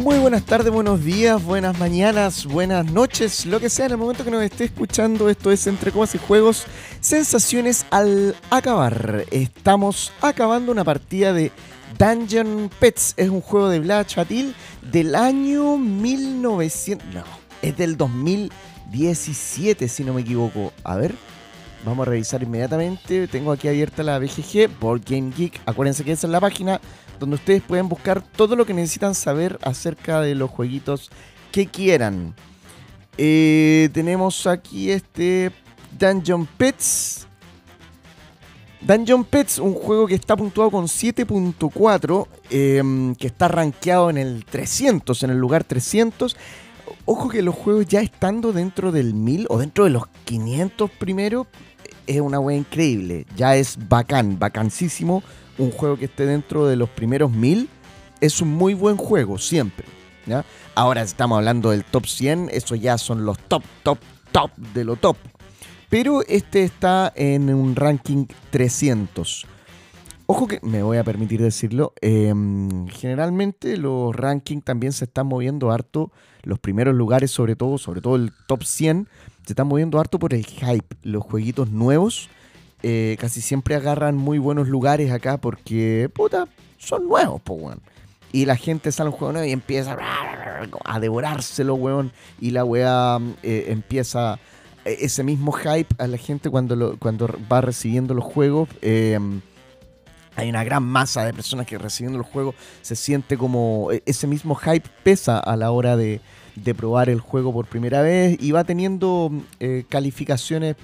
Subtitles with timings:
[0.00, 4.24] Muy buenas tardes, buenos días, buenas mañanas, buenas noches, lo que sea en el momento
[4.24, 5.28] que nos esté escuchando.
[5.28, 6.64] Esto es Entre Comas y Juegos,
[7.02, 9.26] sensaciones al acabar.
[9.30, 11.52] Estamos acabando una partida de
[11.98, 13.12] Dungeon Pets.
[13.18, 14.54] Es un juego de Vlad Chatil
[14.90, 17.06] del año 1900.
[17.12, 17.24] No,
[17.60, 20.72] es del 2017, si no me equivoco.
[20.82, 21.14] A ver,
[21.84, 23.28] vamos a revisar inmediatamente.
[23.28, 25.60] Tengo aquí abierta la BGG, Board Game Geek.
[25.66, 26.80] Acuérdense que esa es la página
[27.20, 31.10] donde ustedes pueden buscar todo lo que necesitan saber acerca de los jueguitos
[31.52, 32.34] que quieran.
[33.18, 35.52] Eh, tenemos aquí este
[35.96, 37.26] Dungeon Pets.
[38.80, 44.46] Dungeon Pets, un juego que está puntuado con 7.4, em, que está rankeado en el
[44.46, 46.34] 300, en el lugar 300.
[47.04, 51.46] Ojo que los juegos ya estando dentro del 1000 o dentro de los 500 primero,
[52.16, 53.26] es una wea increíble.
[53.36, 55.22] Ya es bacán, bacancísimo
[55.58, 57.68] un juego que esté dentro de los primeros mil
[58.20, 59.86] es un muy buen juego, siempre.
[60.26, 60.44] ¿ya?
[60.74, 63.98] Ahora estamos hablando del top 100, eso ya son los top, top,
[64.32, 65.16] top de lo top.
[65.88, 69.46] Pero este está en un ranking 300.
[70.26, 75.72] Ojo que me voy a permitir decirlo, em, generalmente los rankings también se están moviendo
[75.72, 79.08] harto, los primeros lugares sobre todo, sobre todo el top 100,
[79.50, 82.30] se están moviendo harto por el hype, los jueguitos nuevos
[82.84, 86.46] eh, casi siempre agarran muy buenos lugares acá porque, puta,
[86.78, 87.80] son nuevos, po, weón.
[88.30, 89.98] Y la gente sale un juego nuevo y empieza
[90.84, 92.12] a devorárselo, weón.
[92.40, 94.38] Y la weá eh, empieza
[94.84, 98.68] e, ese mismo hype a la gente cuando, cuando va recibiendo los juegos.
[98.82, 99.40] Em,
[100.36, 104.54] hay una gran masa de personas que recibiendo los juegos se siente como ese mismo
[104.54, 106.20] hype pesa a la hora de,
[106.62, 110.76] de probar el juego por primera vez y va teniendo eh, calificaciones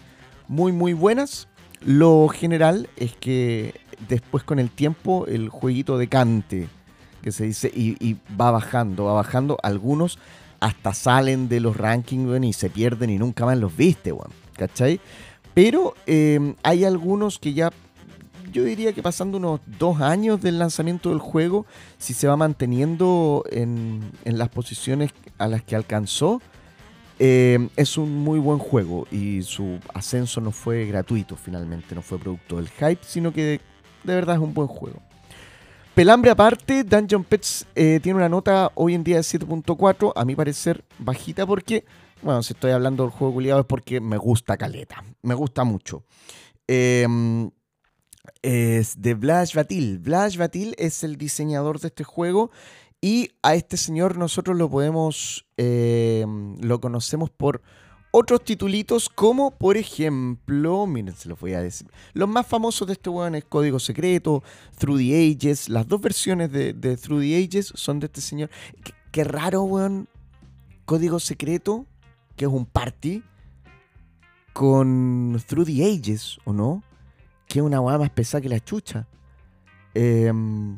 [0.48, 1.48] muy muy buenas
[1.86, 3.74] lo general es que
[4.08, 6.68] después con el tiempo el jueguito decante,
[7.22, 9.58] que se dice, y, va bajando, va bajando.
[9.62, 10.18] Algunos
[10.60, 14.12] hasta salen de los rankings y se pierden y nunca más los viste.
[14.54, 15.00] ¿Cachai?
[15.54, 17.70] Pero em, hay algunos que ya,
[18.52, 21.66] yo diría que pasando unos dos años del lanzamiento del juego,
[21.98, 26.40] si se va manteniendo en, en las posiciones a las que alcanzó,
[27.18, 32.18] eh, es un muy buen juego y su ascenso no fue gratuito finalmente, no fue
[32.18, 33.60] producto del hype, sino que
[34.04, 35.00] de, verdad es un buen juego.
[35.94, 40.36] Pelambre aparte, Dungeon Pets eh, tiene una nota hoy en día de 7.4, a mi
[40.36, 41.86] parecer bajita porque,
[42.20, 46.04] bueno, si estoy hablando del juego culiado es porque me gusta Caleta, me gusta mucho.
[46.66, 47.50] Em,
[48.46, 49.98] es de Blash Batil.
[49.98, 52.52] Blash Batil es el diseñador de este juego
[53.00, 56.24] y a este señor nosotros lo podemos, eh,
[56.60, 57.60] lo conocemos por
[58.12, 61.88] otros titulitos como por ejemplo, miren, se los voy a decir.
[62.12, 64.44] Los más famosos de este weón es Código Secreto,
[64.78, 65.68] Through the Ages.
[65.68, 68.48] Las dos versiones de, Through the Ages son de este señor.
[69.10, 70.08] Qué, raro, weón.
[70.84, 71.84] Código Secreto,
[72.36, 73.24] que es un party,
[74.52, 76.84] con Through the Ages, ¿o no?
[77.46, 79.06] Que es una weá más pesada que la chucha.
[79.94, 80.76] Em,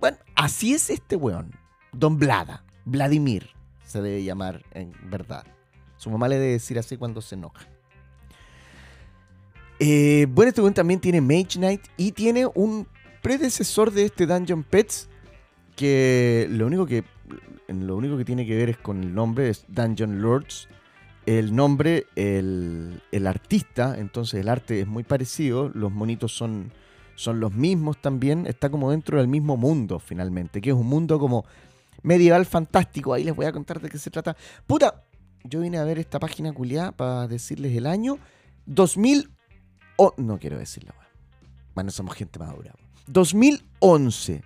[0.00, 1.52] bueno, así es este weón.
[1.92, 3.50] Don Blada, Vladimir,
[3.84, 5.44] se debe llamar en verdad.
[5.96, 7.66] Su mamá le debe decir así cuando se enoja.
[9.78, 12.86] Eh, bueno, este también tiene Mage Knight y tiene un
[13.22, 15.08] predecesor de este Dungeon Pets
[15.74, 17.04] que lo único que
[17.68, 20.68] lo único que tiene que ver es con el nombre, es Dungeon Lords.
[21.26, 26.72] El nombre, el, el artista, entonces el arte es muy parecido, los monitos son,
[27.16, 31.18] son los mismos también, está como dentro del mismo mundo finalmente, que es un mundo
[31.18, 31.44] como
[32.02, 33.12] medieval fantástico.
[33.12, 34.36] Ahí les voy a contar de qué se trata.
[34.66, 35.02] Puta,
[35.44, 38.18] yo vine a ver esta página culiada para decirles el año
[38.66, 39.30] 2000.
[39.96, 40.94] Oh, no quiero decirlo.
[41.74, 42.74] Bueno, somos gente madura.
[43.06, 44.42] 2011.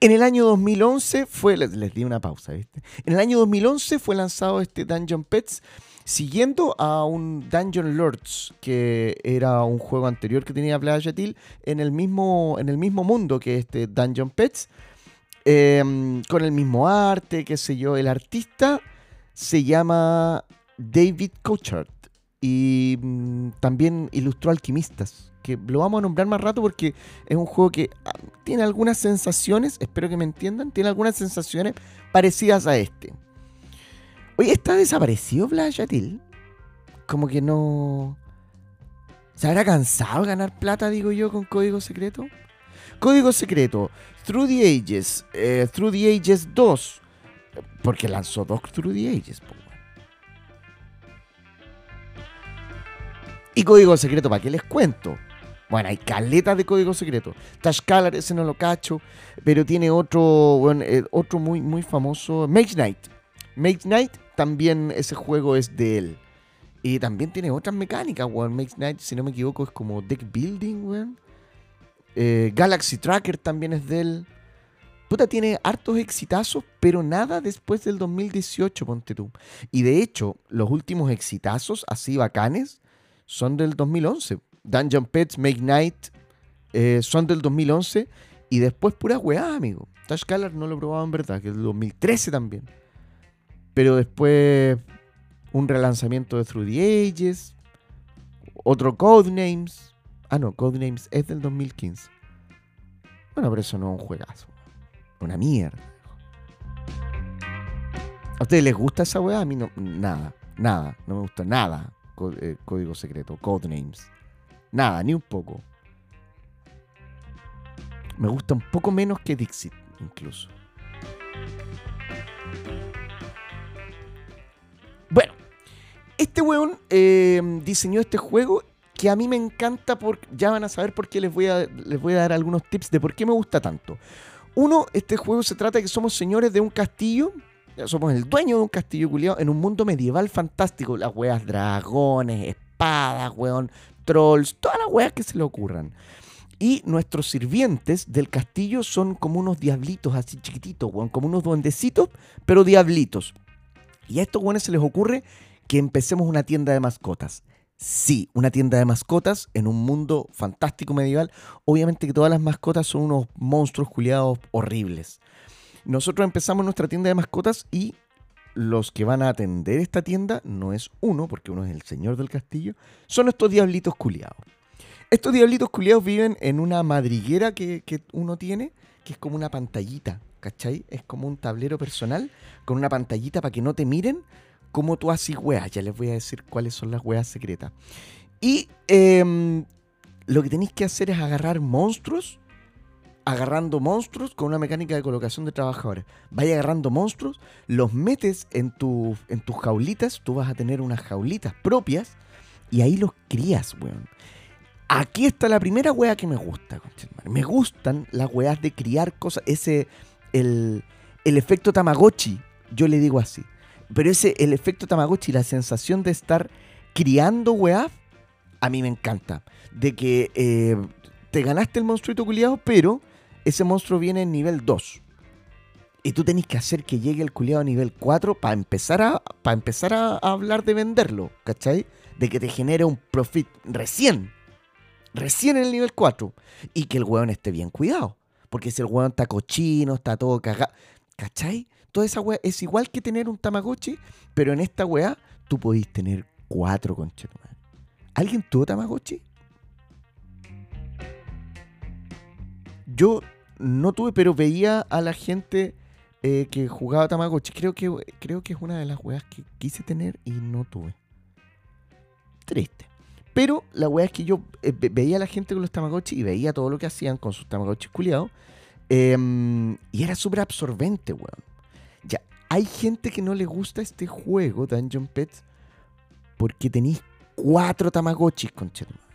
[0.00, 2.54] En el año 2011 fue, les, di una pausa.
[2.54, 2.66] En
[3.04, 5.60] el año 2011 fue lanzado este Dungeon Pets
[6.04, 11.12] siguiendo a un Dungeon Lords, que era un juego anterior que tenía Playa
[11.64, 14.68] en el mismo, en el mismo mundo que este Dungeon Pets,
[15.44, 17.96] em, con el mismo arte, qué sé yo.
[17.96, 18.80] El artista
[19.34, 20.44] se llama
[20.76, 21.88] David Cochard
[22.40, 26.94] y mm, también ilustró Alquimistas, que lo vamos a nombrar más rato porque
[27.26, 28.12] es un juego que ah,
[28.44, 31.74] tiene algunas sensaciones, espero que me entiendan, tiene algunas sensaciones
[32.12, 33.12] parecidas a este.
[34.36, 36.20] Oye, ¿está desaparecido Yatil?
[37.06, 38.16] Como que no.
[39.34, 42.26] ¿Se habrá cansado de ganar plata, digo yo, con código secreto?
[42.98, 43.90] Código secreto.
[44.24, 45.24] Through the Ages.
[45.32, 47.00] Eh, Through the Ages 2.
[47.82, 49.42] Porque lanzó dos Through the Ages.
[53.54, 55.18] Y código secreto, ¿para qué les cuento?
[55.70, 57.34] Bueno, hay caletas de código secreto.
[57.60, 59.00] Tashkalar, ese no lo cacho,
[59.44, 60.20] pero tiene otro,
[60.60, 62.98] bueno, eh, otro muy, muy famoso, Mage Knight.
[63.54, 66.18] Mage Knight, también ese juego es de él.
[66.82, 68.54] Y también tiene otras mecánicas, weón.
[68.54, 71.20] Mage Knight, si no me equivoco, es como deck building, weón.
[72.14, 74.26] Eh, Galaxy Tracker también es de él.
[75.08, 79.30] Puta, tiene hartos exitazos, pero nada después del 2018, ponte tú.
[79.70, 82.80] Y de hecho, los últimos exitazos, así bacanes,
[83.24, 84.38] son del 2011.
[84.64, 86.08] Dungeon Pets, Make Night,
[86.72, 88.08] eh, son del 2011.
[88.50, 89.88] Y después pura weá, amigo.
[90.06, 92.64] Touch Color no lo he probado en verdad, que es del 2013 también.
[93.74, 94.78] Pero después
[95.52, 97.54] un relanzamiento de Through the Ages,
[98.64, 99.94] otro Codenames.
[100.30, 102.10] Ah, no, Codenames es del 2015.
[103.34, 104.46] Bueno, pero eso no es un juegazo.
[105.20, 105.78] Una mierda.
[108.38, 109.40] ¿A ustedes les gusta esa weá?
[109.40, 111.92] A mí no, nada, nada, no me gusta nada.
[112.40, 114.10] Eh, código secreto, codenames.
[114.72, 115.60] Nada, ni un poco.
[118.16, 120.48] Me gusta un poco menos que Dixit, incluso.
[125.10, 125.32] Bueno,
[126.18, 128.62] este weón eh, diseñó este juego
[128.94, 131.66] que a mí me encanta porque ya van a saber por qué les voy a,
[131.66, 133.96] les voy a dar algunos tips de por qué me gusta tanto.
[134.56, 137.32] Uno, este juego se trata de que somos señores de un castillo.
[137.84, 140.96] Somos el dueño de un castillo culiado en un mundo medieval fantástico.
[140.96, 143.70] Las weas dragones, espadas, weón,
[144.08, 145.92] trolls, todas las weas que se le ocurran.
[146.58, 152.08] Y nuestros sirvientes del castillo son como unos diablitos así chiquititos, weón, como unos duendecitos,
[152.46, 153.34] pero diablitos.
[154.08, 155.22] Y a estos weones se les ocurre
[155.68, 157.44] que empecemos una tienda de mascotas.
[157.76, 161.30] Sí, una tienda de mascotas en un mundo fantástico medieval.
[161.66, 165.20] Obviamente que todas las mascotas son unos monstruos culiados horribles.
[165.84, 167.94] Nosotros empezamos nuestra tienda de mascotas y
[168.58, 172.16] los que van a atender esta tienda no es uno, porque uno es el señor
[172.16, 172.74] del castillo,
[173.06, 174.36] son estos diablitos culiados.
[175.10, 178.72] Estos diablitos culiados viven en una madriguera que, que uno tiene,
[179.04, 180.84] que es como una pantallita, ¿cachai?
[180.88, 182.32] Es como un tablero personal
[182.64, 184.24] con una pantallita para que no te miren,
[184.72, 185.70] cómo tú haces weas.
[185.70, 187.70] Ya les voy a decir cuáles son las weas secretas.
[188.40, 189.66] Y em,
[190.26, 192.40] lo que tenéis que hacer es agarrar monstruos,
[193.28, 196.06] agarrando monstruos con una mecánica de colocación de trabajadores.
[196.30, 198.72] Vaya agarrando monstruos, los metes en,
[199.28, 202.16] en tus jaulitas, tú vas a tener unas jaulitas propias
[202.70, 204.08] y ahí los crías, weón.
[204.88, 206.80] Aquí está la primera wea que me gusta,
[207.24, 209.42] Me gustan las weas de criar cosas.
[209.44, 209.88] Ese,
[210.32, 210.82] el,
[211.26, 212.40] el efecto Tamagotchi,
[212.74, 213.44] yo le digo así.
[213.92, 216.48] Pero ese, el efecto Tamagotchi, la sensación de estar
[216.94, 217.90] criando weá,
[218.62, 219.42] a mí me encanta.
[219.70, 220.78] De que eh,
[221.30, 223.02] te ganaste el monstruito culiado, pero
[223.48, 225.02] ese monstruo viene en nivel 2.
[226.02, 229.22] Y tú tenés que hacer que llegue el culiado a nivel 4 para empezar, a,
[229.44, 231.86] empezar a, hablar de venderlo, ¿cachai?
[232.18, 234.30] De que te genere un profit recién.
[235.12, 236.32] Recién en el nivel 4.
[236.74, 238.16] Y que el weón esté bien cuidado.
[238.48, 240.72] Porque si el weón está cochino, está todo cagado.
[241.16, 241.68] ¿Cachai?
[241.90, 243.98] Toda esa weá es igual que tener un Tamagotchi,
[244.34, 245.18] pero en esta weá
[245.48, 247.48] tú podís tener cuatro conchetumas.
[248.14, 249.22] ¿Alguien tuvo Tamagotchi?
[252.86, 253.20] Yo
[253.58, 255.74] no tuve, pero veía a la gente
[256.22, 257.52] eh, que jugaba Tamagotchi.
[257.52, 260.94] Creo que, creo que es una de las weas que quise tener y no tuve.
[262.44, 262.86] Triste.
[263.34, 266.22] Pero la weá es que yo eh, veía a la gente con los Tamagotchi y
[266.22, 268.30] veía todo lo que hacían con sus Tamagotchi culiados.
[268.88, 271.44] Em, y era súper absorbente, weón.
[272.02, 275.44] Ya, hay gente que no le gusta este juego, Dungeon Pets,
[276.36, 277.02] porque tenéis
[277.34, 279.07] cuatro Tamagotchis, conchetumadre.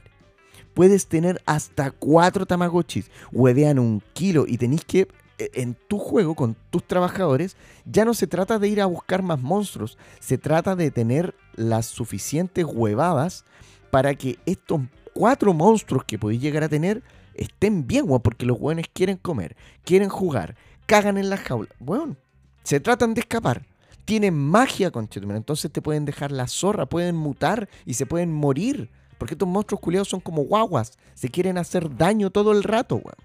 [0.73, 6.35] Puedes tener hasta cuatro Tamagotchis, huevean un kilo y tenéis que, e, en tu juego,
[6.35, 10.75] con tus trabajadores, ya no se trata de ir a buscar más monstruos, se trata
[10.75, 13.45] de tener las suficientes huevadas
[13.91, 14.81] para que estos
[15.13, 17.03] cuatro monstruos que podéis llegar a tener
[17.35, 21.69] estén bien, weón, porque los weones quieren comer, quieren jugar, cagan en la jaula.
[21.79, 22.17] Weón,
[22.63, 23.65] se tratan de escapar.
[24.05, 25.37] Tienen magia, conchetumare.
[25.37, 28.89] Entonces te pueden dejar la zorra, pueden mutar y se pueden morir.
[29.23, 30.97] Porque estos monstruos culiados son como guaguas.
[31.13, 33.15] Se quieren hacer daño todo el rato, weón.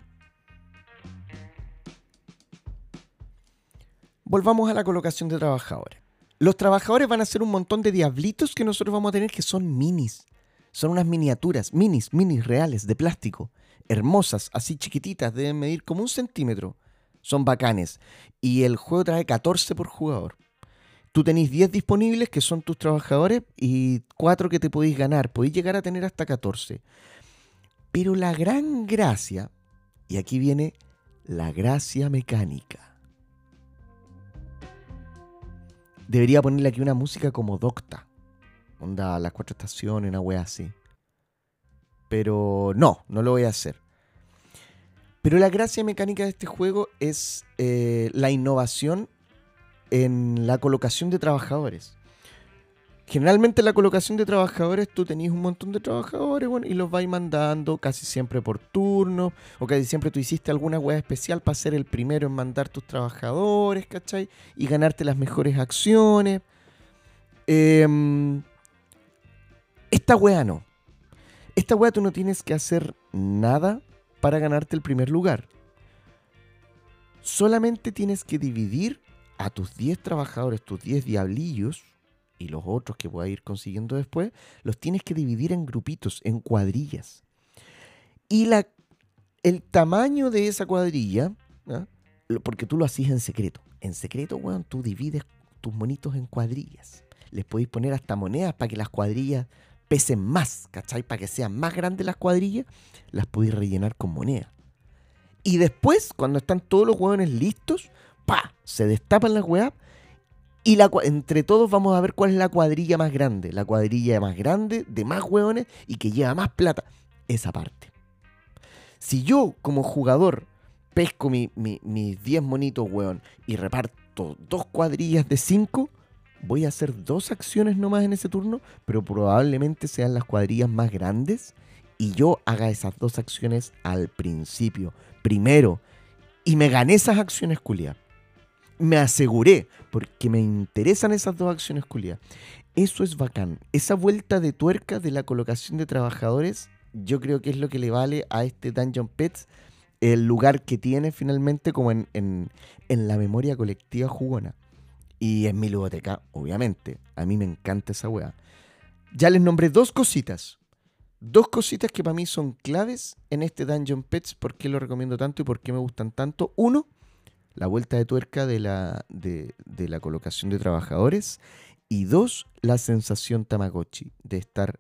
[4.23, 6.01] Volvamos a la colocación de trabajadores.
[6.39, 9.43] Los trabajadores van a ser un montón de diablitos que nosotros vamos a tener que
[9.43, 10.25] son minis.
[10.71, 13.51] Son unas miniaturas, minis, minis reales, de plástico.
[13.89, 16.77] Hermosas, así chiquititas, deben medir como un centímetro
[17.23, 17.99] son bacanes.
[18.41, 20.37] Y el juego trae 14 por jugador.
[21.13, 25.33] Tú tenés 10 disponibles que son tus trabajadores y 4 que te podéis ganar.
[25.33, 26.81] Podéis llegar a tener hasta 14.
[27.93, 29.51] Pero la gran gracia,
[30.07, 30.75] y aquí viene
[31.25, 32.97] la gracia mecánica.
[36.07, 38.07] Debería ponerle aquí una música como Docta.
[38.81, 40.71] Onda, las cuatro estaciones, una wea así.
[42.09, 43.77] Pero no, no lo voy a hacer.
[45.21, 49.09] Pero la gracia mecánica de este juego es eh, la innovación
[49.91, 51.99] en la colocación de trabajadores.
[53.07, 57.09] Generalmente la colocación de trabajadores, tú tenías un montón de trabajadores bueno, y los vais
[57.09, 61.73] mandando casi siempre por turno, o casi siempre tú hiciste alguna web especial para ser
[61.73, 64.29] el primero en mandar tus trabajadores, ¿cachai?
[64.57, 66.43] Y ganarte las mejores acciones.
[67.47, 68.43] Em,
[69.91, 70.63] esta wea no.
[71.57, 73.81] Esta wea tú no tienes que hacer nada
[74.21, 75.49] para ganarte el primer lugar.
[77.23, 79.01] Solamente tienes que dividir
[79.39, 81.85] a tus 10 trabajadores, tus 10 diablillos,
[82.39, 86.41] y los otros que a ir consiguiendo después, los tienes que dividir en grupitos, en
[86.41, 87.25] cuadrillas.
[88.29, 88.67] Y la,
[89.43, 91.33] el tamaño de esa cuadrilla,
[92.43, 93.61] porque tú lo hacías en secreto.
[93.81, 95.23] En secreto, weón, tú divides
[95.61, 97.05] tus monitos en cuadrillas.
[97.31, 99.47] Les podéis poner hasta monedas para que las cuadrillas
[99.89, 101.03] pesen más, ¿cachai?
[101.03, 102.67] Para que sean más grandes las cuadrillas,
[103.11, 104.53] las podéis rellenar con moneda.
[105.43, 107.91] Y después, cuando están todos los hueones listos,
[108.29, 108.53] ¡pa!
[108.63, 109.73] Se destapan las weas
[110.63, 113.53] y la, entre todos vamos a ver cuál es la cuadrilla más grande.
[113.53, 116.85] La cuadrilla más grande, de más hueones y que lleva más plata.
[117.27, 117.91] Esa parte.
[118.99, 120.45] Si yo, como jugador,
[120.93, 125.89] pesco mis 10 monitos, hueón, y reparto dos cuadrillas de 5,
[126.43, 130.91] voy a hacer dos acciones nomás en ese turno, pero probablemente sean las cuadrillas más
[130.91, 131.55] grandes
[131.97, 134.93] y yo haga esas dos acciones al principio,
[135.23, 135.81] primero,
[136.45, 138.08] y me gané esas acciones culiadas
[138.79, 142.21] me aseguré, porque me interesan esas dos acciones culiadas.
[142.75, 143.59] Eso es bacán.
[143.73, 147.79] Esa vuelta de tuerca de la colocación de trabajadores, yo creo que es lo que
[147.79, 149.49] le vale a este Dungeon Pets
[150.01, 152.51] el lugar que tiene finalmente como en, en,
[153.09, 154.55] la memoria colectiva jugona.
[155.19, 156.99] Y en mi biblioteca, obviamente.
[157.17, 158.35] A mí me encanta esa weá.
[159.13, 160.59] Ya les nombré dos cositas.
[161.21, 165.17] Dos cositas que para mí son claves en este Dungeon Pets, por qué lo recomiendo
[165.17, 166.53] tanto y por qué me gustan tanto.
[166.55, 166.87] Uno,
[167.55, 171.41] la vuelta de tuerca de la, de, la colocación de trabajadores.
[171.89, 174.79] Y dos, la sensación Tamagotchi de estar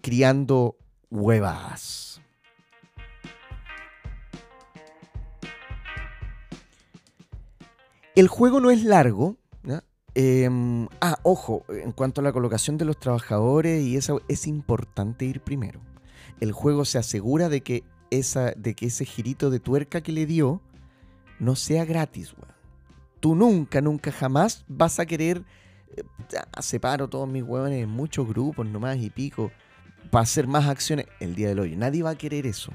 [0.00, 0.76] criando
[1.10, 2.20] huevas.
[8.14, 9.36] El juego no es largo.
[10.14, 15.24] Em, ah, ojo, en cuanto a la colocación de los trabajadores y eso, es importante
[15.24, 15.80] ir primero.
[16.40, 20.26] El juego se asegura de que, esa, de que ese girito de tuerca que le
[20.26, 20.62] dio
[21.40, 22.54] no sea gratis, weón.
[23.18, 25.42] Tú nunca, nunca, jamás vas a querer.
[25.96, 26.04] Eh,
[26.60, 29.50] separo todos mis huevones en muchos grupos nomás y pico
[30.10, 31.76] para hacer más acciones el día del hoy.
[31.76, 32.72] Nadie va a querer eso.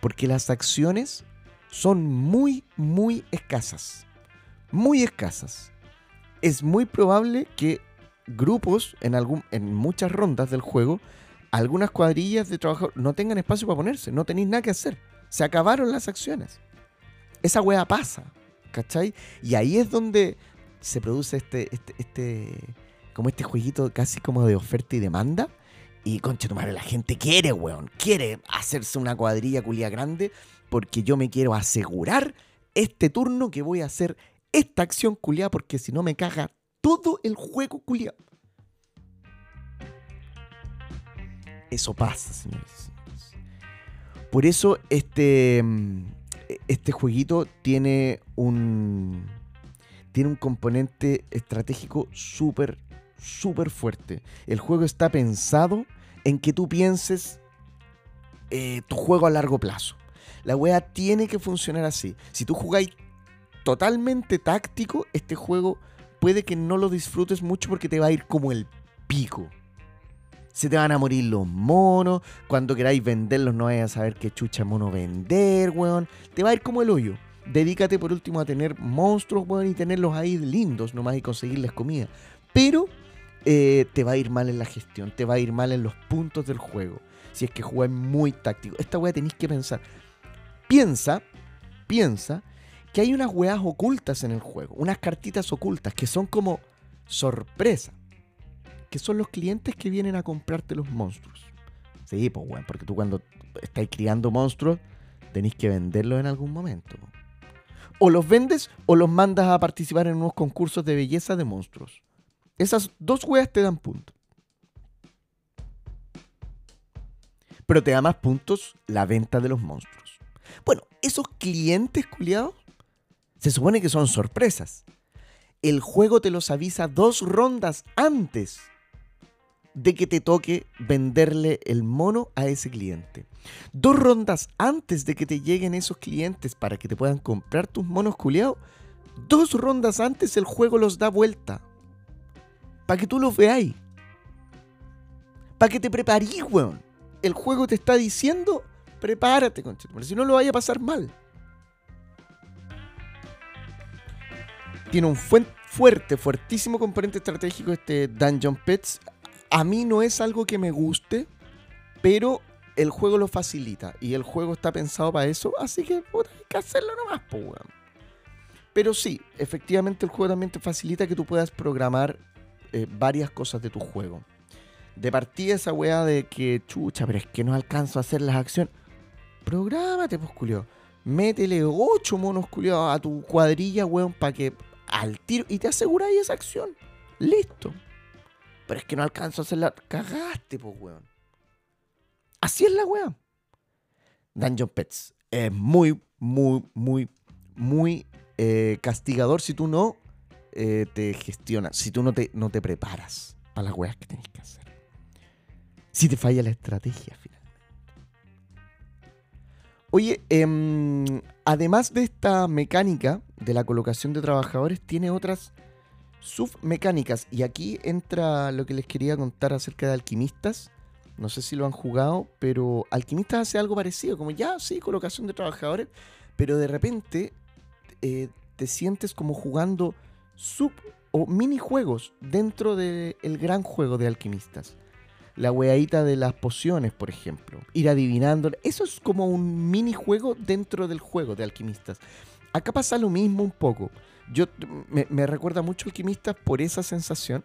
[0.00, 1.24] Porque las acciones
[1.70, 4.06] son muy, muy escasas.
[4.70, 5.72] Muy escasas.
[6.42, 7.80] Es muy probable que
[8.26, 11.00] grupos en, algún, en muchas rondas del juego,
[11.50, 14.12] algunas cuadrillas de trabajo no tengan espacio para ponerse.
[14.12, 14.98] No tenéis nada que hacer.
[15.28, 16.60] Se acabaron las acciones
[17.46, 18.32] esa wea pasa,
[18.72, 19.14] ¿cachai?
[19.42, 20.36] Y ahí es donde
[20.80, 22.58] se produce este, este, este,
[23.14, 25.48] como este jueguito casi como de oferta y demanda.
[26.04, 30.30] Y concha tu madre, la gente quiere, weón, quiere hacerse una cuadrilla culia grande
[30.68, 32.34] porque yo me quiero asegurar
[32.74, 34.16] este turno que voy a hacer
[34.52, 38.14] esta acción culia porque si no me caga todo el juego culia.
[41.70, 42.92] Eso pasa, señores.
[44.30, 45.64] Por eso, este
[46.68, 49.26] este jueguito tiene un,
[50.12, 52.78] tiene un componente estratégico súper,
[53.20, 54.22] súper fuerte.
[54.46, 55.84] El juego está pensado
[56.24, 57.40] en que tú pienses
[58.50, 59.96] eh, tu juego a largo plazo.
[60.44, 62.14] La wea tiene que funcionar así.
[62.32, 62.90] Si tú jugáis
[63.64, 65.78] totalmente táctico, este juego
[66.20, 68.66] puede que no lo disfrutes mucho porque te va a ir como el
[69.06, 69.48] pico
[70.56, 74.30] se te van a morir los monos, cuando queráis venderlos no vayas a saber qué
[74.30, 76.08] chucha mono vender, weón.
[76.32, 77.18] Te va a ir como el hoyo.
[77.44, 82.08] Dedícate por último a tener monstruos, weón, y tenerlos ahí lindos nomás y conseguirles comida.
[82.54, 82.86] Pero
[83.44, 85.82] eh, te va a ir mal en la gestión, te va a ir mal en
[85.82, 87.02] los puntos del juego.
[87.34, 88.76] Si es que juegas muy táctico.
[88.78, 89.82] Esta weá tenéis que pensar.
[90.68, 91.20] Piensa,
[91.86, 92.42] piensa
[92.94, 96.60] que hay unas weas ocultas en el juego, unas cartitas ocultas que son como
[97.04, 97.92] sorpresa
[98.90, 101.44] que son los clientes que vienen a comprarte los monstruos.
[102.04, 103.20] Sí, pues, bueno, porque tú cuando
[103.60, 104.78] estáis criando monstruos,
[105.32, 106.96] tenéis que venderlos en algún momento.
[107.98, 112.02] O los vendes o los mandas a participar en unos concursos de belleza de monstruos.
[112.58, 114.14] Esas dos weas te dan puntos.
[117.66, 120.18] Pero te da más puntos la venta de los monstruos.
[120.64, 122.54] Bueno, esos clientes culiados
[123.38, 124.84] se supone que son sorpresas.
[125.62, 128.60] El juego te los avisa dos rondas antes
[129.76, 133.26] de que te toque venderle el mono a ese cliente.
[133.72, 137.84] Dos rondas antes de que te lleguen esos clientes para que te puedan comprar tus
[137.84, 138.56] monos culiados,
[139.28, 141.60] dos rondas antes el juego los da vuelta.
[142.86, 143.74] Para que tú los veáis.
[145.58, 146.82] Para que te preparís, weón.
[147.20, 148.62] El juego te está diciendo,
[148.98, 151.12] prepárate, conchetumare, si no lo vaya a pasar mal.
[154.90, 159.00] Tiene un fuerte, fuertísimo componente estratégico este Dungeon Pets.
[159.50, 161.26] A mí no es algo que me guste,
[162.02, 162.40] pero
[162.76, 166.02] el juego lo facilita y el juego está pensado para eso, así que hay
[166.48, 167.76] que hacerlo nomás, po, weón.
[168.72, 172.18] Pero sí, efectivamente el juego también te facilita que tú puedas programar
[172.72, 174.22] eh, varias cosas de tu juego.
[174.94, 178.36] De partida esa weá de que, chucha, pero es que no alcanzo a hacer las
[178.36, 178.72] acciones.
[179.44, 180.66] Prográmate, pues, culio.
[181.04, 184.52] Métele 8 monos culiados a tu cuadrilla, weón, para que
[184.88, 185.46] al tiro.
[185.48, 186.70] Y te aseguráis esa acción.
[187.18, 187.72] Listo.
[188.66, 189.74] Pero es que no alcanzo a hacerla.
[189.88, 191.04] Cagaste, pues, weón.
[192.40, 193.14] Así es la weá.
[194.34, 197.08] Dungeon Pets es muy, muy, muy,
[197.54, 198.06] muy
[198.36, 199.96] eh, castigador si tú no
[200.52, 204.28] eh, te gestionas, si tú no te, no te preparas para las weas que tienes
[204.28, 204.64] que hacer.
[205.90, 207.36] Si te falla la estrategia, finalmente.
[209.90, 215.54] Oye, em, además de esta mecánica de la colocación de trabajadores, tiene otras
[216.20, 217.26] submecánicas.
[217.30, 220.70] Y aquí entra lo que les quería contar acerca de alquimistas.
[221.18, 225.26] No sé si lo han jugado, pero Alquimistas hace algo parecido, como ya, sí, colocación
[225.26, 225.88] de trabajadores,
[226.36, 227.32] pero de repente
[228.02, 229.94] eh, te sientes como jugando
[230.34, 230.72] sub
[231.12, 234.76] o minijuegos dentro del gran juego de alquimistas.
[235.36, 237.60] La weadita de las pociones, por ejemplo.
[237.72, 238.50] Ir adivinando.
[238.62, 241.98] Eso es como un minijuego dentro del juego de alquimistas.
[242.52, 243.90] Acá pasa lo mismo un poco.
[244.32, 244.46] Yo
[244.88, 247.44] me, recuerda mucho alquimistas por esa sensación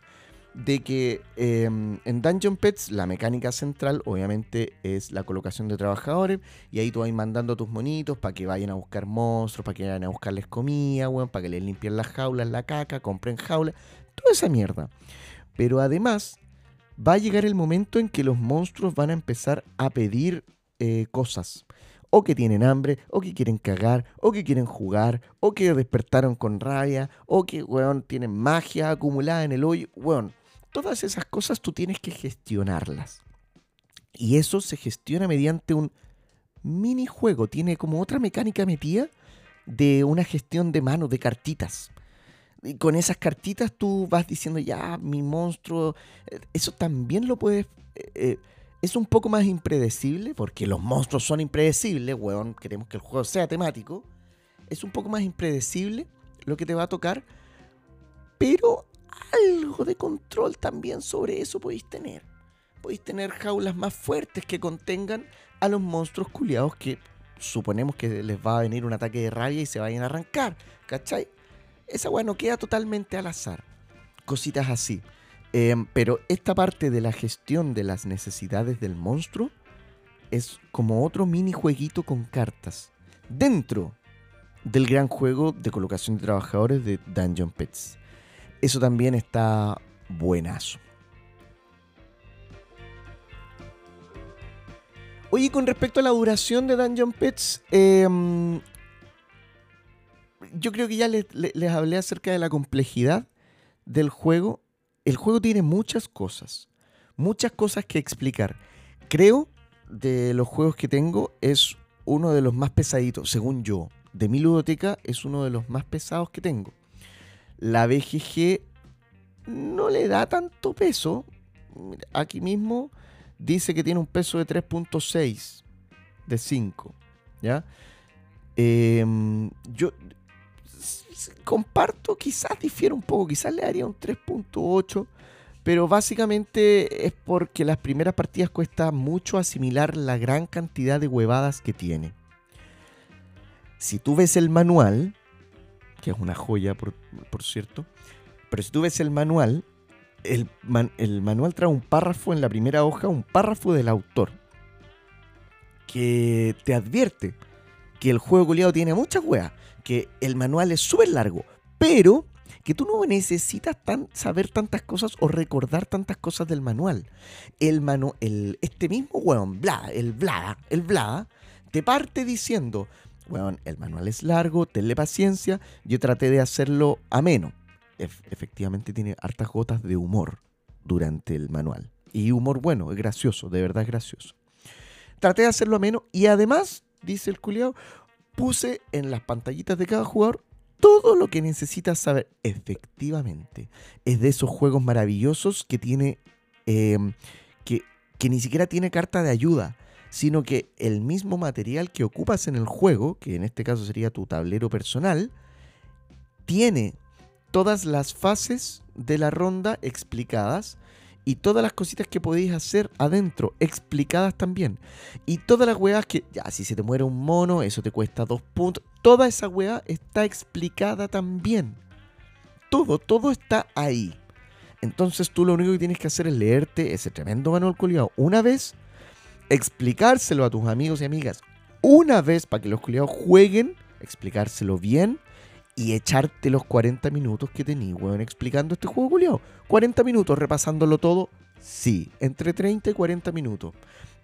[0.54, 6.40] de que em, en Dungeon Pets la mecánica central obviamente es la colocación de trabajadores
[6.72, 9.76] y ahí tú vas mandando a tus monitos para que vayan a buscar monstruos, para
[9.76, 13.76] que vayan a buscarles comida, para que les limpien las jaulas, la caca, compren jaulas,
[14.16, 14.90] toda esa mierda.
[15.56, 16.38] Pero además
[16.98, 20.44] va a llegar el momento en que los monstruos van a empezar a pedir
[20.80, 21.66] eh, cosas.
[22.12, 26.36] O que tienen hambre, o que quieren cagar, o que quieren jugar, o que despertaron
[26.36, 29.88] con rabia, o que, weón, tienen magia acumulada en el hoyo.
[29.96, 30.34] Weón,
[30.72, 33.22] Todas esas cosas tú tienes que gestionarlas.
[34.14, 35.92] Y eso se gestiona mediante un
[36.64, 37.48] minijuego.
[37.48, 39.10] Tiene como otra mecánica metida
[39.66, 41.92] de una gestión de mano, de cartitas.
[42.64, 45.96] Y con esas cartitas tú vas diciendo, ya, mi monstruo.
[46.28, 47.66] Eh, eso también lo puedes.
[47.96, 48.40] Eh, eh,
[48.82, 52.56] es un poco más impredecible, porque los monstruos son impredecibles, weón.
[52.56, 54.04] Queremos que el juego sea temático.
[54.70, 56.08] Es un poco más impredecible
[56.46, 57.24] lo que te va a tocar.
[58.38, 58.86] Pero
[59.32, 62.24] algo de control también sobre eso podéis tener.
[62.82, 65.28] Podéis tener jaulas más fuertes que contengan
[65.60, 66.98] a los monstruos culiados que
[67.38, 70.58] suponemos que les va a venir un ataque de rabia y se vayan a arrancar.
[70.88, 71.28] ¿Cachai?
[71.86, 73.64] Esa weá no queda totalmente al azar.
[74.26, 75.02] Cositas así.
[75.54, 79.50] Em, pero esta parte de la gestión de las necesidades del monstruo
[80.32, 82.92] es como otro mini jueguito con cartas.
[83.28, 83.94] Dentro
[84.64, 87.98] del gran juego de colocación de trabajadores de Dungeon Pets.
[88.62, 90.80] Eso también está buenazo.
[95.32, 98.60] Oye, con respecto a la duración de Dungeon Pets, em,
[100.54, 103.28] yo creo que ya les, les, hablé acerca de la complejidad
[103.86, 104.61] del juego.
[105.06, 106.70] El juego tiene muchas cosas,
[107.16, 108.56] muchas cosas que explicar.
[109.10, 109.48] Creo,
[109.90, 113.90] de los juegos que tengo, es uno de los más pesaditos, según yo.
[114.14, 116.74] De mi ludoteca es uno de los más pesados que tengo
[117.62, 118.60] la BGG
[119.48, 121.24] no le da tanto peso.
[122.12, 122.92] Aquí mismo
[123.40, 125.64] dice que tiene un peso de 3.6
[126.28, 126.94] de 5.
[127.42, 127.64] ¿Ya?
[128.56, 129.94] Em, yo
[131.44, 135.06] comparto, quizás difiere un poco, quizás le daría un 3.8,
[135.64, 141.62] pero básicamente es porque las primeras partidas cuesta mucho asimilar la gran cantidad de huevadas
[141.62, 142.14] que tiene.
[143.78, 145.16] Si tú ves el manual,
[146.02, 146.94] que es una joya, por,
[147.42, 147.86] cierto.
[148.50, 149.64] Pero si tú ves el manual,
[150.24, 150.50] el,
[150.98, 154.32] el, manual trae un párrafo en la primera hoja, un párrafo del autor,
[155.88, 157.34] que te advierte
[158.00, 161.46] que el juego culiado tiene muchas weas, que el manual es súper largo,
[161.78, 162.26] pero
[162.64, 167.08] que tú no necesitas tan, saber tantas cosas o recordar tantas cosas del manual.
[167.60, 171.28] El manu, el, este mismo weón, bla, el bla, el bla,
[171.72, 172.88] te parte diciendo,
[173.28, 175.60] bueno, el manual es largo, tenle paciencia.
[175.86, 177.54] Yo traté de hacerlo ameno.
[177.98, 180.40] efectivamente tiene hartas gotas de humor
[180.84, 181.92] durante el manual.
[182.12, 184.36] Y humor bueno, es gracioso, de verdad es gracioso.
[185.20, 187.76] Traté de hacerlo ameno y además, dice el culiao,
[188.36, 190.44] puse en las pantallitas de cada jugador
[190.80, 192.28] todo lo que necesitas saber.
[192.44, 193.70] Efectivamente,
[194.06, 196.18] es de esos juegos maravillosos que tiene,
[196.66, 197.14] em,
[197.64, 197.84] que,
[198.18, 199.76] que ni siquiera tiene carta de ayuda,
[200.10, 204.10] sino que el mismo material que ocupas en el juego, que en este caso sería
[204.10, 205.32] tu tablero personal,
[206.46, 206.96] tiene
[207.52, 210.78] todas las fases de la ronda explicadas
[211.24, 214.80] y todas las cositas que podéis hacer adentro, explicadas también.
[215.26, 218.26] Y todas las weas que, ya, si se te muere un mono, eso te cuesta
[218.26, 218.84] dos puntos.
[219.02, 221.76] Toda esa wea está explicada también.
[222.70, 224.16] Todo, todo está ahí.
[224.82, 228.42] Entonces tú lo único que tienes que hacer es leerte ese tremendo manual culiado una
[228.42, 228.74] vez,
[229.50, 231.42] explicárselo a tus amigos y amigas
[231.82, 235.20] una vez para que los culiados jueguen, explicárselo bien
[235.82, 239.42] y echarte los 40 minutos que tení, weón, explicando este juego culiado.
[239.68, 243.74] 40 minutos repasándolo todo, sí, entre 30 y 40 minutos.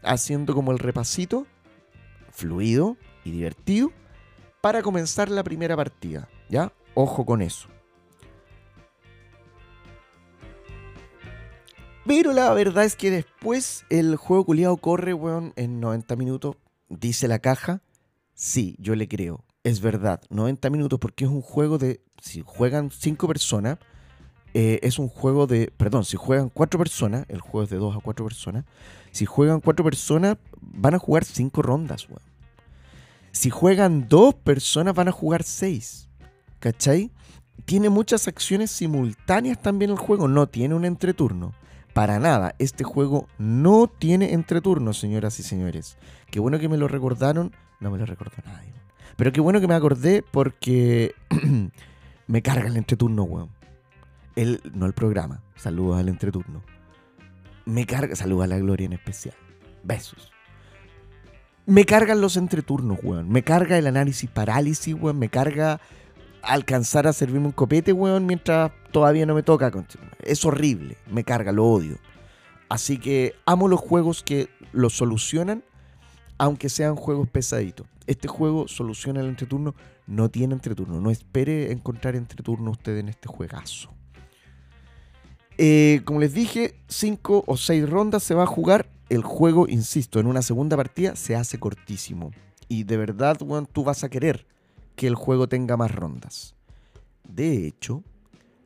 [0.04, 1.48] Haciendo como el repasito,
[2.30, 3.92] fluido y divertido,
[4.62, 6.72] para comenzar la primera partida, ¿ya?
[6.94, 7.68] Ojo con eso.
[12.06, 16.56] Pero la verdad es que después el juego culiado corre, weón, en 90 minutos,
[16.88, 17.82] dice la caja.
[18.36, 22.90] Sí, yo le creo es verdad, 90 minutos porque es un juego de, si juegan
[22.90, 23.78] 5 personas,
[24.54, 27.98] eh, es un juego de, perdón, si juegan 4 personas, el juego es de 2
[27.98, 28.64] a 4 personas,
[29.12, 32.22] si juegan 4 personas van a jugar 5 rondas, weón.
[33.34, 36.08] Si juegan 2 personas van a jugar 6,
[36.60, 37.12] ¿cachai?
[37.66, 41.54] Tiene muchas acciones simultáneas también el juego, no tiene un entreturno.
[41.94, 45.98] Para nada, este juego no tiene entreturno, señoras y señores.
[46.32, 47.52] Qué bueno que me lo recordaron,
[47.82, 48.78] no me lo recordó nadie.
[49.18, 51.14] Pero qué bueno que me acordé porque
[52.28, 53.50] me carga el entreturno, weón.
[54.36, 55.42] El, no el programa.
[55.56, 56.64] Saludos al entreturno.
[57.66, 58.16] Me carga.
[58.16, 59.36] Saludos a la Gloria en especial.
[59.84, 60.32] Besos.
[61.66, 63.28] Me cargan los entreturnos, weón.
[63.30, 65.18] Me carga el análisis parálisis, weón.
[65.18, 65.82] Me carga
[66.44, 69.72] alcanzar a servirme un copete, weón, mientras todavía no me toca.
[70.22, 70.96] Es horrible.
[71.10, 71.98] Me carga, lo odio.
[72.70, 75.64] Así que amo los juegos que lo solucionan,
[76.38, 79.76] aunque sean juegos pesaditos este juego soluciona el entreturno,
[80.08, 81.00] no tiene entreturno.
[81.00, 83.94] No espere encontrar entreturno usted en este juegazo.
[85.58, 88.90] Eh, como les dije, 5 o 6 rondas se va a jugar.
[89.10, 92.32] El juego, insisto, en una segunda partida se hace cortísimo.
[92.68, 93.38] Y de verdad,
[93.72, 94.46] tú vas a querer
[94.96, 96.56] que el juego tenga más rondas.
[97.28, 98.04] De hecho,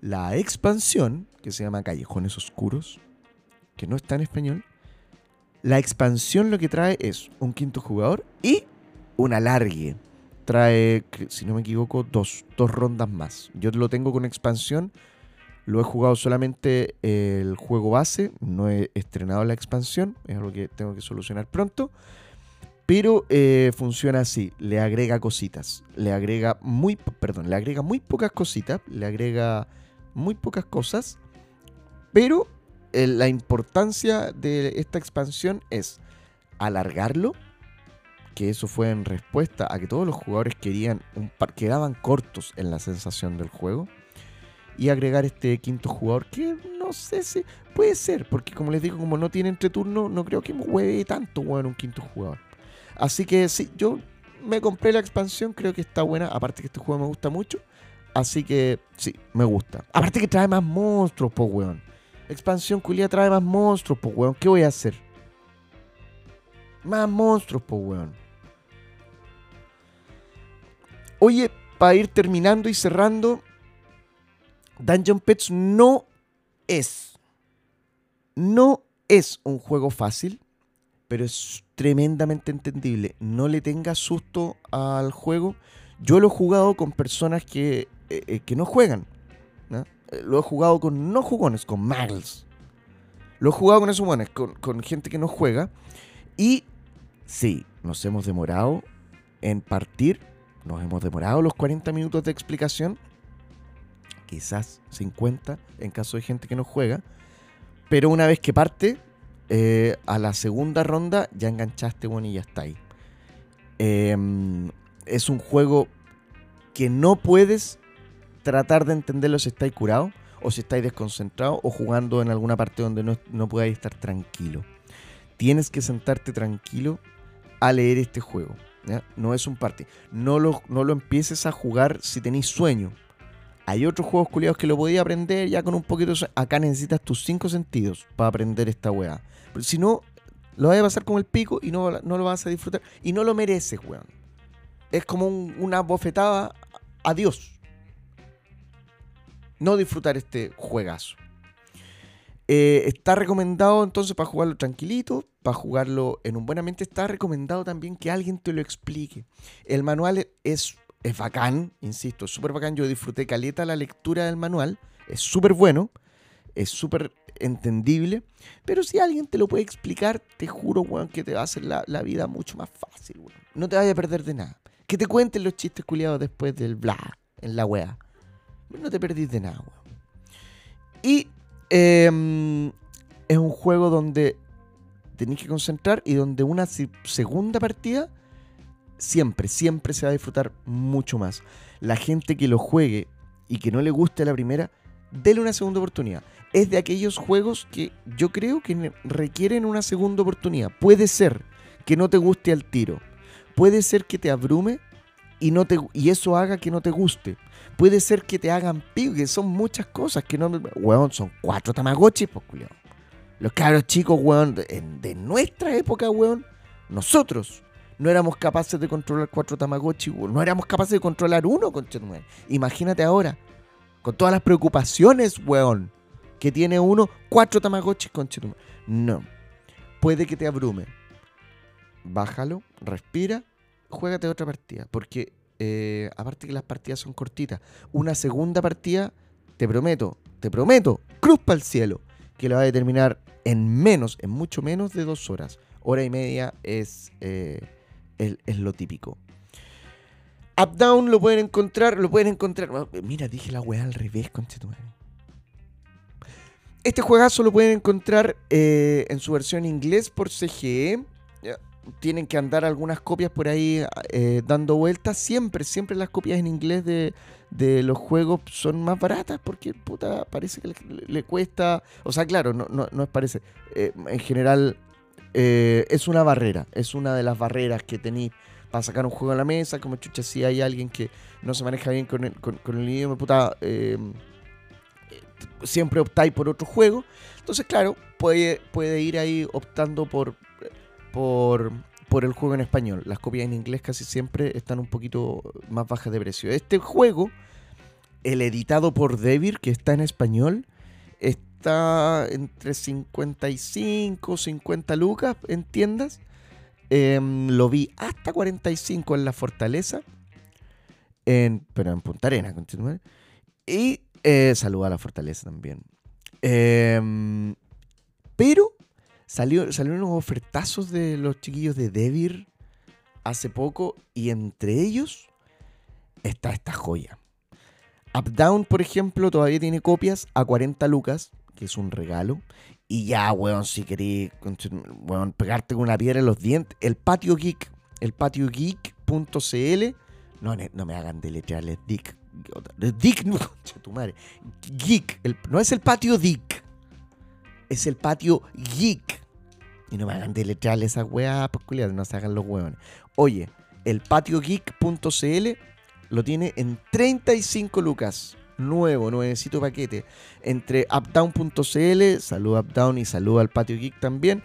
[0.02, 3.00] la expansión, que se llama Callejones Oscuros,
[3.76, 4.66] que no está en español,
[5.62, 8.64] la expansión lo que trae es un quinto jugador y
[9.18, 9.96] un alargue.
[10.46, 13.52] Trae, si no me equivoco, dos, dos rondas más.
[13.54, 14.92] Yo lo tengo con expansión.
[15.66, 18.32] Lo he jugado solamente el juego base.
[18.40, 20.16] No he estrenado la expansión.
[20.28, 21.92] Es algo que tengo que solucionar pronto.
[22.86, 24.52] Pero eh, funciona así.
[24.58, 25.84] Le agrega cositas.
[25.96, 26.96] Le agrega muy.
[26.96, 28.82] Perdón, le agrega muy pocas cositas.
[28.88, 29.68] Le agrega
[30.16, 31.20] muy pocas cosas.
[32.12, 32.48] Pero
[32.92, 36.02] eh, la importancia de esta expansión es
[36.58, 37.34] alargarlo
[38.34, 42.54] que eso fue en respuesta a que todos los jugadores querían un par, quedaban cortos
[42.56, 43.88] en la sensación del juego
[44.78, 47.44] y agregar este quinto jugador que no sé si
[47.76, 51.06] puede ser, porque como les digo, como no tiene entreturno, no creo que me hueve
[51.06, 52.40] tanto bueno, un quinto jugador.
[52.96, 54.00] Así que sí, yo
[54.44, 57.60] me compré la expansión, creo que está buena, aparte que este juego me gusta mucho,
[58.14, 59.86] así que sí, me gusta.
[59.94, 61.82] Aparte que trae más monstruos, po weón.
[62.30, 64.34] Expansión culia trae más monstruos, po weón.
[64.36, 64.96] ¿Qué voy a hacer?
[66.84, 68.21] Más monstruos, po weón.
[71.24, 73.44] Oye, para ir terminando y cerrando,
[74.80, 76.06] Dungeon Pets no
[76.68, 77.20] es,
[78.34, 80.40] no es un juego fácil,
[81.08, 83.16] pero es tremendamente entendible.
[83.20, 85.56] No le tenga susto al juego.
[86.00, 89.06] Yo lo he jugado con personas que, eh, eh, que no juegan.
[89.70, 92.48] Eh, lo he jugado con no jugones, con muggles.
[93.38, 95.70] Lo he jugado con esos humanos, con, con gente que no juega.
[96.36, 96.64] Y
[97.28, 98.82] sí, nos hemos demorado
[99.42, 100.31] en partir
[100.66, 102.98] nos hemos demorado los 40 minutos de explicación,
[104.26, 107.02] quizás 50 en caso de gente que no juega,
[107.90, 108.98] pero una vez que parte,
[109.50, 112.78] eh, a la segunda ronda ya enganchaste, bueno, y ya está ahí.
[113.80, 114.70] Em,
[115.06, 115.88] es un juego
[116.74, 117.80] que no puedes
[118.44, 122.82] tratar de entenderlo si estáis curado, o si estáis desconcentrado, o jugando en alguna parte
[122.82, 124.64] donde no, no podáis estar tranquilo.
[125.38, 127.00] Tienes que sentarte tranquilo
[127.60, 128.56] a leer este juego.
[129.16, 129.86] No es un party.
[130.12, 132.92] No lo, no lo empieces a jugar si tenéis sueño.
[133.66, 136.14] Hay otros juegos culiados que lo podía aprender ya con un poquito.
[136.36, 139.22] Acá necesitas tus cinco sentidos para aprender esta weá.
[139.62, 140.02] Si no,
[140.58, 142.82] lo vas a pasar como el pico y no, no lo vas a disfrutar.
[143.04, 144.06] Y no lo mereces, weón.
[144.92, 146.54] Es como una bofetada
[147.04, 147.60] a Dios.
[149.60, 151.16] No disfrutar este juegazo.
[152.54, 156.84] Eh, está recomendado entonces para jugarlo tranquilito, para jugarlo en un buen ambiente.
[156.84, 159.24] Está recomendado también que alguien te lo explique.
[159.64, 160.76] El manual es,
[161.18, 162.76] bacán, insisto, es súper bacán.
[162.76, 164.80] Yo disfruté caleta la lectura del manual.
[165.08, 165.92] Es súper bueno,
[166.54, 168.22] es súper entendible.
[168.66, 171.64] Pero si alguien te lo puede explicar, te juro, weón, que te va a hacer
[171.64, 173.40] la, vida mucho más fácil, weón.
[173.56, 174.60] No te vayas a perder de nada.
[174.88, 177.98] Que te cuenten los chistes culiados después del bla en la wea.
[178.68, 180.02] No te perdís de nada, weón.
[181.02, 181.30] Y
[181.74, 182.74] Em,
[183.30, 184.36] es un juego donde
[185.16, 188.10] tenéis que concentrar y donde una segunda partida
[188.98, 191.44] siempre, siempre se va a disfrutar mucho más.
[191.80, 193.08] La gente que lo juegue
[193.48, 194.70] y que no le guste la primera,
[195.12, 196.24] dele una segunda oportunidad.
[196.52, 200.72] Es de aquellos juegos que yo creo que requieren una segunda oportunidad.
[200.78, 201.46] Puede ser
[201.86, 203.00] que no te guste al tiro.
[203.56, 204.82] Puede ser que te abrume
[205.40, 207.38] y, no te, y eso haga que no te guste.
[207.82, 210.52] Puede ser que te hagan pico, que son muchas cosas que no.
[210.76, 212.70] Weón, son cuatro tamagotchis, pues, culiao.
[213.40, 216.46] Los cabros chicos, weón, de, nuestra época, weón,
[216.90, 217.64] nosotros
[217.98, 220.32] no éramos capaces de controlar cuatro tamagotchis, weón.
[220.32, 222.24] No éramos capaces de controlar uno, conchetumare.
[222.50, 223.36] Imagínate ahora,
[224.04, 225.92] con todas las preocupaciones, weón,
[226.38, 228.60] que tiene uno, cuatro tamagotchis, conchetumare.
[228.86, 229.24] No.
[230.00, 230.86] Puede que te abrume.
[232.04, 233.44] Bájalo, respira,
[233.90, 234.88] juégate otra partida.
[234.92, 239.14] Porque eh, aparte que las partidas son cortitas, una segunda partida,
[239.58, 242.02] te prometo, te prometo, cruz para el cielo,
[242.36, 245.60] que la va a determinar en menos, en mucho menos de dos horas.
[245.84, 247.60] Hora y media es, eh,
[248.18, 249.20] es, lo típico.
[250.60, 252.72] Up Down lo pueden encontrar, lo pueden encontrar.
[253.04, 254.82] Mira, dije la weá al revés, conchetumare.
[256.84, 261.06] Este juegazo lo pueden encontrar eh, en su versión inglés por CGE
[262.00, 265.18] tienen que andar algunas copias por ahí eh, dando vueltas.
[265.18, 267.14] Siempre, siempre las copias en inglés de,
[267.84, 270.74] los juegos son más baratas porque puta, parece que
[271.08, 271.84] le, cuesta.
[272.04, 273.42] O sea, claro, no, no, no parece.
[273.76, 274.78] Eh, en general,
[275.34, 276.68] eh, es una barrera.
[276.72, 278.32] Es una de las barreras que tenéis
[278.70, 279.80] para sacar un juego a la mesa.
[279.80, 281.10] Como chucha, si hay alguien que
[281.42, 283.58] no se maneja bien con el, con, el idioma, puta.
[285.64, 287.04] siempre optáis por otro juego.
[287.40, 290.36] Entonces, claro, puede, puede ir ahí optando por
[291.12, 291.72] por,
[292.22, 293.04] el juego en español.
[293.06, 296.52] Las copias en inglés casi siempre están un poquito más bajas de precio.
[296.52, 297.30] Este juego,
[298.24, 300.66] el editado por Devir, que está en español,
[301.20, 306.20] está entre 55 50 lucas en tiendas.
[306.90, 310.02] Em, lo vi hasta 45 en la Fortaleza,
[311.26, 312.54] en, pero en Punta Arena,
[313.66, 315.84] Y eh, saluda a la Fortaleza también.
[316.42, 317.56] Em,
[318.36, 318.74] pero
[319.32, 322.50] Salió, salieron unos ofertazos de los chiquillos de Devir
[323.24, 325.30] hace poco y entre ellos
[326.22, 327.18] está esta joya.
[328.14, 332.42] Updown, por ejemplo, todavía tiene copias a 40 lucas, que es un regalo.
[332.90, 334.32] Y ya, weón, si queréis
[335.08, 339.96] weón, pegarte con una piedra en los dientes, el patio geek, el patio geek.cl,
[340.42, 342.18] no, no me hagan deletrearles Dick.
[343.00, 343.40] Dick, no,
[343.82, 344.14] tu madre.
[344.62, 346.61] Geek, no es el patio Dick,
[347.72, 348.42] es el patio
[348.78, 349.22] geek.
[349.90, 352.78] Y no me hagan deletrearle esas weas, pues no se hagan los huevones.
[353.16, 353.50] Oye,
[353.86, 355.58] el patiogeek.cl
[356.10, 358.38] lo tiene en 35 lucas.
[358.58, 360.06] Nuevo, nuevecito paquete.
[360.44, 364.44] Entre updown.cl, salud updown y salud al patio geek también.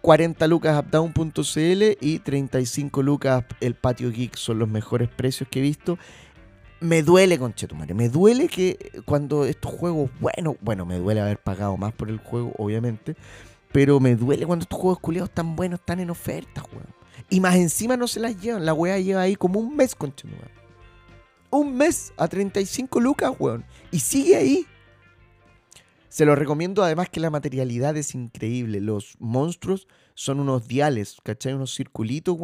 [0.00, 5.62] 40 lucas updown.cl y 35 lucas el patio geek son los mejores precios que he
[5.62, 5.98] visto.
[6.82, 11.76] Me duele, conchetumare, me duele que cuando estos juegos, bueno, bueno, me duele haber pagado
[11.76, 13.16] más por el juego, obviamente,
[13.70, 16.88] pero me duele cuando estos juegos culiados tan buenos están en oferta, weón.
[17.30, 18.66] Y más encima no se las llevan.
[18.66, 20.28] La weá lleva ahí como un mes, concha,
[21.50, 23.64] Un mes a 35 lucas, weón.
[23.90, 24.66] Y sigue ahí.
[26.12, 28.82] Se lo recomiendo además que la materialidad es increíble.
[28.82, 31.54] Los monstruos son unos diales, ¿cachai?
[31.54, 32.36] Unos circulitos,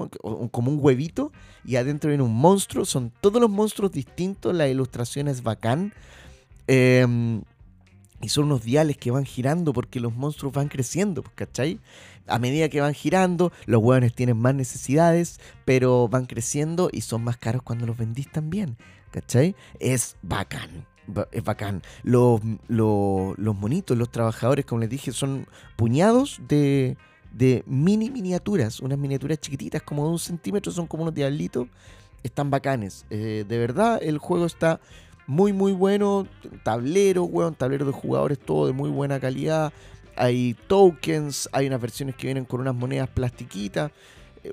[0.51, 1.33] como un huevito.
[1.67, 2.87] Y adentro viene un monstruo.
[2.87, 4.55] Son todos los monstruos distintos.
[4.55, 5.93] La ilustración es bacán.
[6.67, 7.43] Eh,
[8.23, 11.79] y son unos diales que van girando porque los monstruos van creciendo, pues, ¿cachai?
[12.27, 17.23] A medida que van girando, los hueones tienen más necesidades, pero van creciendo y son
[17.23, 18.79] más caros cuando los vendís también,
[19.11, 19.55] ¿cachai?
[19.79, 20.87] Es bacán,
[21.33, 21.83] es bacán.
[22.03, 26.97] Los, los, monitos, los trabajadores, como les dije, son puñados de,
[27.33, 31.69] de mini miniaturas, unas miniaturas chiquititas como de un centímetro, son como unos diablitos,
[32.23, 33.07] están bacanes.
[33.11, 34.81] Eh, de verdad, el juego está
[35.27, 36.27] muy, muy bueno.
[36.65, 39.73] Tablero, weón, tablero de jugadores, todo de muy buena calidad.
[40.17, 43.93] Hay tokens, hay unas versiones que vienen con unas monedas plastiquitas.
[44.43, 44.53] Eh,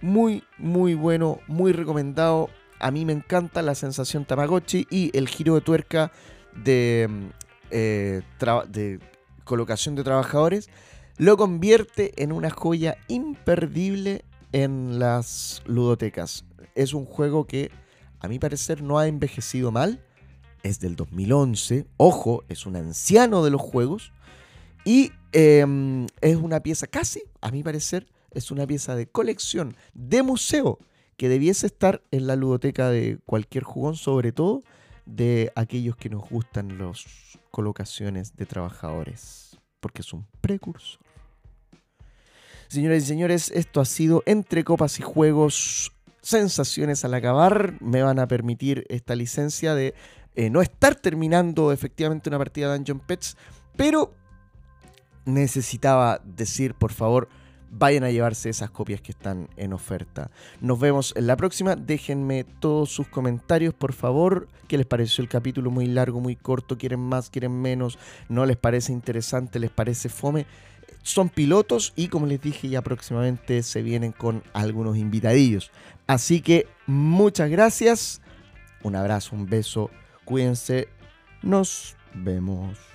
[0.00, 2.50] muy, muy bueno, muy recomendado.
[2.84, 6.12] A mí me encanta la sensación Tamagotchi y el giro de tuerca
[6.54, 7.26] de, mm,
[7.70, 8.20] eh,
[8.68, 9.00] de
[9.44, 10.68] colocación de trabajadores
[11.16, 16.44] lo convierte en una joya imperdible en las ludotecas.
[16.74, 17.70] Es un juego que
[18.20, 20.04] a mi parecer no ha envejecido mal.
[20.62, 21.86] Es del 2011.
[21.96, 24.12] Ojo, es un anciano de los juegos.
[24.84, 30.22] Y em, es una pieza casi, a mi parecer, es una pieza de colección, de
[30.22, 30.78] museo,
[31.16, 34.62] que debiese estar en la ludoteca de cualquier jugón, sobre todo
[35.06, 37.04] de aquellos que nos gustan las
[37.50, 41.00] colocaciones de trabajadores, porque es un precursor.
[42.68, 48.18] Señoras y señores, esto ha sido Entre Copas y Juegos sensaciones al acabar me van
[48.18, 49.94] a permitir esta licencia de
[50.36, 53.36] eh, no estar terminando efectivamente una partida de Dungeon Pets,
[53.76, 54.14] pero
[55.26, 57.28] necesitaba decir, por favor,
[57.76, 60.30] vayan a llevarse esas copias que están en oferta.
[60.60, 61.76] Nos vemos en la próxima.
[61.76, 64.48] Déjenme todos sus comentarios, por favor.
[64.68, 65.70] ¿Qué les pareció el capítulo?
[65.70, 66.78] Muy largo, muy corto.
[66.78, 67.30] ¿Quieren más?
[67.30, 67.98] ¿Quieren menos?
[68.28, 69.58] ¿No les parece interesante?
[69.58, 70.46] ¿Les parece fome?
[71.02, 75.70] Son pilotos y como les dije ya próximamente se vienen con algunos invitadillos.
[76.06, 78.22] Así que muchas gracias.
[78.82, 79.90] Un abrazo, un beso.
[80.24, 80.88] Cuídense.
[81.42, 82.93] Nos vemos.